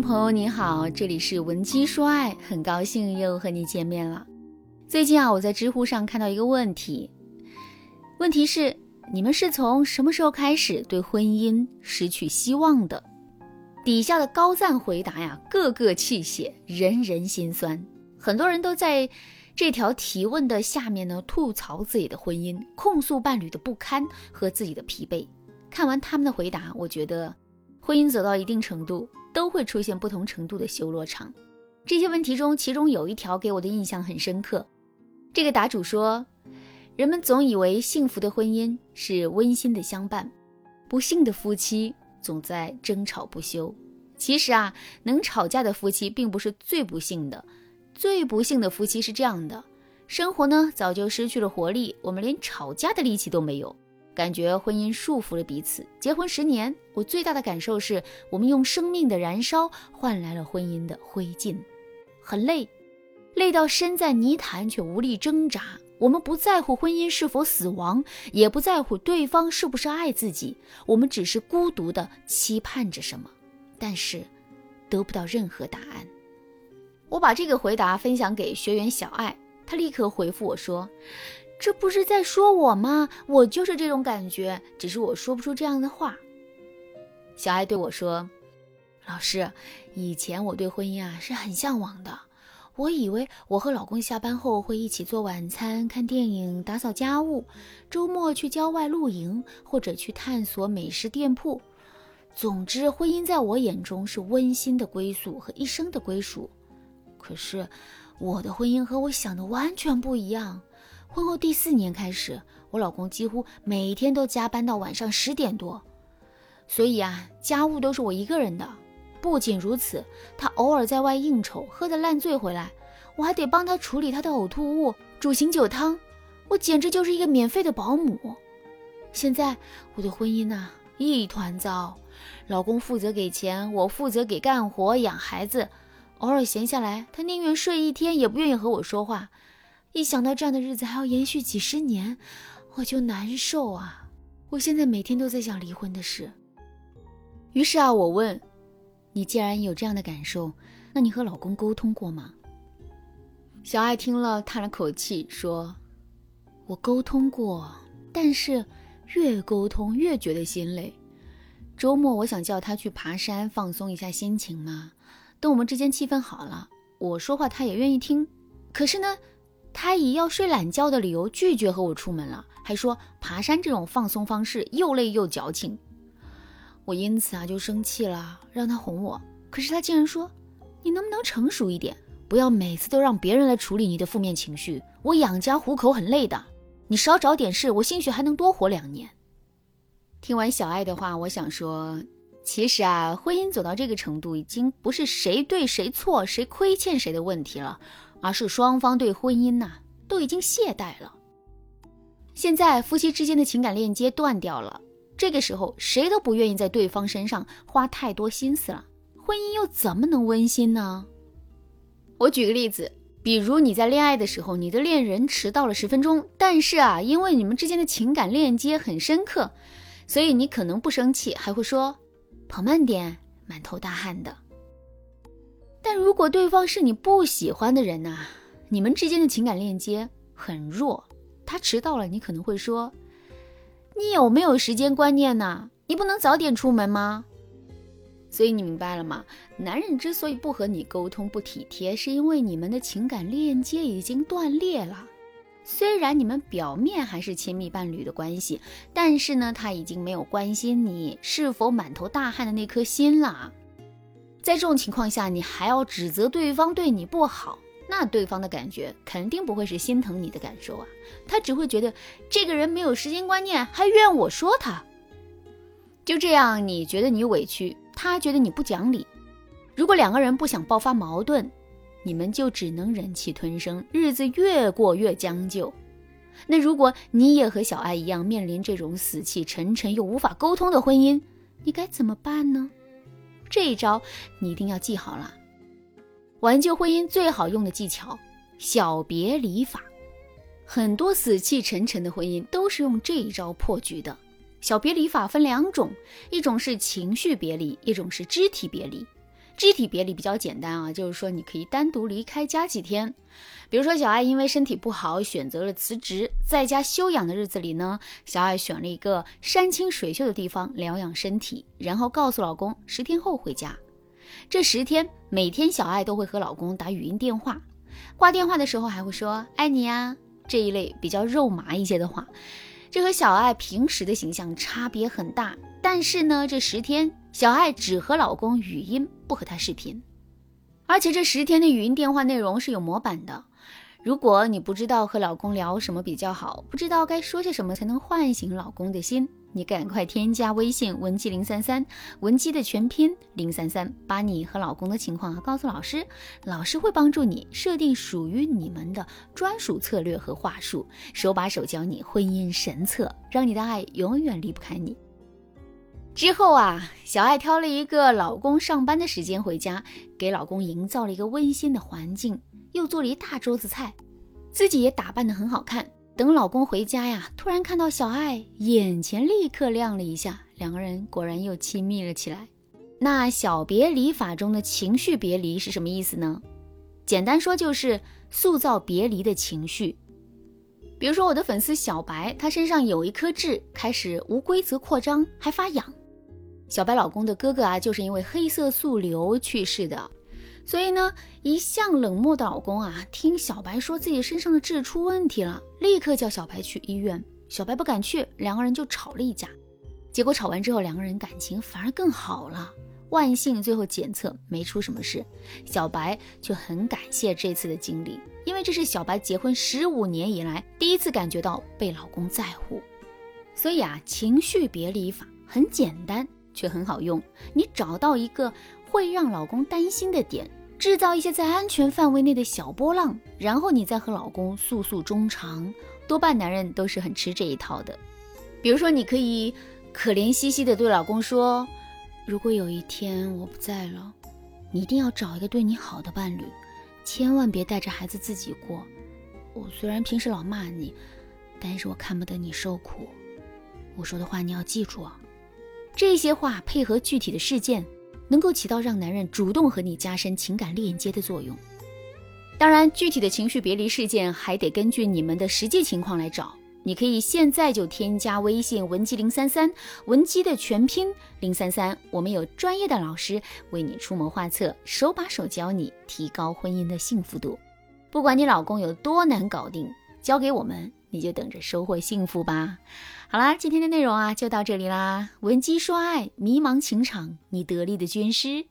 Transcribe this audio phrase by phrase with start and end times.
[0.00, 4.24] 朋友你好，这里是文姬说爱，很高兴又和你见面了。
[4.86, 7.10] 最近啊，我在知乎上看到一个问题，
[8.18, 8.76] 问题是
[9.12, 13.02] 你们是从什么时候开始对婚姻失去希望的？
[13.84, 17.82] 底下的高赞回答呀，个个泣血，人人心酸。
[18.16, 19.08] 很多人都在
[19.56, 25.26] 这条提问的下面呢，吐槽自己的婚姻，控诉伴侣的不堪和自己的疲惫。
[25.68, 27.34] 看完他们的回答，我觉得
[27.80, 29.08] 婚姻走到一定程度。
[29.38, 31.32] 都会出现不同程度的修罗场。
[31.86, 34.66] 这些问题中，其中有一条给我的印象很深刻。
[35.32, 36.26] 这个答主说
[36.98, 40.28] ：“人们总以为幸福的婚姻是温馨的相伴，
[40.88, 43.72] 不幸的夫妻总在争吵不休。
[44.16, 44.74] 其实啊，
[45.04, 47.44] 能吵架的夫妻并不是最不幸的，
[47.94, 49.62] 最不幸的夫妻是这样的：
[50.08, 53.76] 生活呢早就失去了活力，我们连吵架的力气都没有。”
[54.18, 55.86] 感觉婚姻束缚了彼此。
[56.00, 61.56] 结婚十年，我最大的感受是我们用生命的燃烧换来了婚姻的灰烬，
[62.20, 62.68] 很累，
[63.34, 65.78] 累到身在泥潭却无力挣扎。
[66.00, 68.02] 我们不在乎婚姻是否死亡，
[68.32, 73.30] 也不在乎对方是不是爱自己，我们只是孤独的期盼着什么，
[73.78, 74.20] 但是
[74.90, 76.04] 得不到任何答案。
[77.08, 80.88] 我把这个回答分享给学员小爱，她立刻回复我说。
[81.58, 83.08] 这不是在说我吗？
[83.26, 86.16] 我就是这种感觉，只是我说不出这样的话。
[87.34, 88.28] 小爱对我说
[89.06, 89.50] ：“老师，
[89.94, 92.16] 以前我对婚姻啊是很向往的，
[92.76, 97.44] 我以为我和老公下班后会一起做晚餐、看电影、打扫家务，
[97.90, 101.60] 周末去郊外露营或者去探索美食店铺。
[102.36, 106.48] 总之，婚姻在我眼中是温馨的归宿和一生的归属。
[107.18, 107.68] 可是，
[108.20, 110.60] 我的婚姻和我想的完全不一样。”
[111.08, 115.82] 婚后第四年开始，我老公几乎每天都加班到晚上十点多，
[116.68, 118.68] 所以啊，家务都是我一个人的。
[119.20, 120.04] 不仅如此，
[120.36, 122.70] 他偶尔在外应酬，喝得烂醉回来，
[123.16, 125.98] 我还得帮他处理他的呕吐物，煮醒酒汤。
[126.46, 128.36] 我简直就是一个免费的保姆。
[129.12, 129.56] 现在
[129.94, 130.68] 我的婚姻呐，
[130.98, 131.96] 一团糟。
[132.46, 135.68] 老公负责给钱，我负责给干活养孩子。
[136.18, 139.30] 偶尔闲下来，他宁愿睡一天，也不愿意和我说话。
[139.92, 142.18] 一想到这样的日子还要延续几十年，
[142.74, 144.08] 我就难受啊！
[144.50, 146.30] 我现在每天都在想离婚的事。
[147.52, 148.40] 于是啊，我问
[149.12, 150.52] 你：既然有这样的感受，
[150.92, 152.32] 那你和老公沟通过吗？
[153.64, 155.74] 小爱听了叹了口气，说
[156.66, 157.70] ：“我沟通过，
[158.12, 158.64] 但是
[159.14, 160.94] 越沟通越觉得心累。
[161.76, 164.92] 周末我想叫他去爬山放松一下心情嘛。
[165.40, 166.68] 等我们之间气氛好了，
[166.98, 168.28] 我说话他也愿意听。
[168.72, 169.16] 可是呢？”
[169.80, 175.78] 他以要睡懒觉的理由拒绝和我出门了，还说爬山这种放松方式又累又矫情。
[176.84, 179.22] 我因此啊就生气了，让他哄我。
[179.50, 180.28] 可是他竟然说
[180.82, 181.96] ：“你能不能成熟一点，
[182.26, 184.82] 不要每次都让别人来处理你的负面情绪？
[185.02, 186.44] 我养家糊口很累的，
[186.88, 189.08] 你少找点事，我兴许还能多活两年。”
[190.20, 192.02] 听完小爱的话，我想说，
[192.42, 197.78] 其实啊，婚姻走到这个程度，已经不是谁对谁错、谁亏欠谁的问题了。
[198.20, 199.72] 而是双方对婚姻呐
[200.06, 201.14] 都已经懈怠了。
[202.34, 204.80] 现在夫妻之间的情感链接断掉了，
[205.16, 208.84] 这个时候谁都不愿意在对方身上花太多心思了，
[209.26, 211.04] 婚姻又怎么能温馨呢？
[212.18, 212.92] 我举个例子，
[213.22, 219.50] 比如你在恋爱的时候，你的恋人迟到了十分钟，但是啊，因为你们之间的情感链接很深刻，
[220.06, 221.96] 所以你可能不生气，还会说
[222.48, 224.36] 跑慢点，满头大汗的。
[225.90, 228.18] 但如果对方是你不喜欢的人呐，
[228.68, 231.02] 你们之间的情感链接很弱。
[231.46, 232.92] 他迟到了，你可能会说
[233.96, 235.70] ：“你有没有时间观念呢？
[235.86, 237.24] 你不能早点出门吗？”
[238.28, 239.24] 所以你明白了吗？
[239.56, 245.06] 男人之所以不和你沟通、不体贴，是因为你们的情感链接已经断裂了。
[245.64, 248.60] 虽然你们表面还是亲密伴侣的关系，
[248.92, 253.54] 但是呢，他已经没有关心你是否满头大汗的那颗心了。
[254.48, 260.86] 在这种情况下，你还要指责对方对你不好，那对方的感觉肯定不会是心疼你的感受啊，
[261.26, 261.92] 他只会觉得
[262.30, 264.82] 这个人没有时间观念，还怨我说他。
[266.02, 269.06] 就这样，你觉得你委屈，他觉得你不讲理。
[269.76, 271.50] 如果两个人不想爆发矛盾，
[272.02, 275.70] 你们就只能忍气吞声，日子越过越将就。
[276.46, 281.20] 那如果你也和小爱一样面临这种死气沉沉又无法沟通的婚姻，
[281.64, 282.70] 你该怎么办呢？
[283.48, 284.00] 这一招
[284.38, 285.34] 你一定要记好了。
[286.40, 288.18] 挽救婚姻最好用的技巧——
[288.58, 289.82] 小别离法。
[290.64, 294.16] 很多死气沉沉的婚姻都是用这一招破局的。
[294.60, 295.90] 小别离法分两种，
[296.30, 299.06] 一种是情绪别离，一种是肢体别离。
[299.58, 303.12] 肢体别离比较简单啊，就是说你可以单独离开家几天。
[303.68, 313.76] 比如说小爱因为身体不好选择了辞职，在家休养的日子里呢，小爱选了一个山清水秀的地方疗养身体，然后告诉老公十天后回家。
[314.48, 317.60] 这十天每天小爱都会和老公打语音电话，
[318.16, 320.16] 挂电话的时候还会说爱你呀
[320.46, 322.24] 这一类比较肉麻一些的话。
[322.92, 330.02] 这和小爱平时的形象差别很大，但是呢，这十天小爱只和老公语音，不和他视频，
[330.86, 333.44] 而且这十天的语音电话内容是有模板的。
[334.02, 339.28] 如果你不知道和老公聊什么比较好，不知道该说些什么才能唤醒老公的心。
[339.52, 341.84] 你赶快添加微信文姬零三三，
[342.20, 346.06] 文姬的全拼零三三，把你和老公的情况告诉老师，
[346.44, 349.04] 老师会帮助你设定属于你们的
[349.34, 354.96] 专属策略和话术，手把手教你婚姻神策，让你的爱永远离不开你。
[356.18, 359.84] 之后啊，小爱挑了一个老公上班的时间回家，
[360.18, 362.36] 给老公营造了一个温馨的环境，
[362.72, 363.94] 又做了一大桌子菜，
[364.50, 365.88] 自己也打扮得很好看。
[366.16, 372.48] 等老公回家呀，突然看到小爱，眼前立刻亮了一下，两个人果然又亲密了起来。
[372.98, 376.42] 那小别离法中的情绪别离是什么意思呢？
[377.06, 379.96] 简单说就是塑造别离的情绪。
[380.98, 385.94] 比如说我的粉丝小白，他身上有一颗痣，开始无规则扩张，还发痒。
[386.68, 390.10] 小白老公的哥哥啊，就是因为黑色素瘤去世的。
[390.66, 391.12] 所以呢，
[391.42, 397.24] 一向冷漠的老公啊，听小白说自己身上的痣出问题了，立刻叫小白去医院。
[397.48, 399.48] 小白不敢去，两个人就吵了一架。
[400.12, 402.70] 结果吵完之后，两个人感情反而更好了。
[403.08, 405.24] 万幸最后检测没出什么事，
[405.64, 412.82] 小白却很感谢这次的经历，因为这是小白结婚十五年以来第一次感觉到被老公在乎。
[413.54, 417.22] 所以啊，情绪别离法很简单，却很好用。
[417.54, 418.52] 你找到一个
[418.90, 420.50] 会让老公担心的点。
[420.76, 425.72] 制造一些在安全范围内的小波浪，然后你再和老公诉诉衷肠。
[426.06, 427.98] 多半男人都是很吃这一套的。
[428.62, 429.52] 比如说，你可以
[429.92, 431.66] 可怜兮兮地对老公说
[432.26, 434.12] ：“如果有一天我不在了，
[434.70, 436.44] 你一定要找一个对你好的伴侣，
[437.04, 438.80] 千万别带着孩子自己过。
[439.54, 440.94] 我虽然平时老骂你，
[441.58, 443.08] 但是我看不得你受苦。
[443.96, 445.18] 我说的话你要记住啊。”
[445.98, 447.84] 这些话配合具体的事件。
[448.30, 451.56] 能够起到让男人主动和你加深情感链接的作用。
[452.58, 456.54] 当然，具体的情绪别离事件还得根据你们的实际情况来找。
[456.82, 459.72] 你可以现在就添加微信文姬零三三，
[460.04, 461.10] 文姬的全拼
[461.40, 463.40] 零三三，我们有专业的老师
[463.70, 467.58] 为你出谋划策，手把手教你提高婚姻的幸福度。
[468.10, 469.90] 不管你老公有多难搞定，
[470.20, 472.78] 交给我们，你就等着收获幸福吧。
[473.28, 475.30] 好啦，今天的内容啊就到这里啦。
[475.40, 478.66] 闻鸡说爱，迷茫情场，你得力的军师。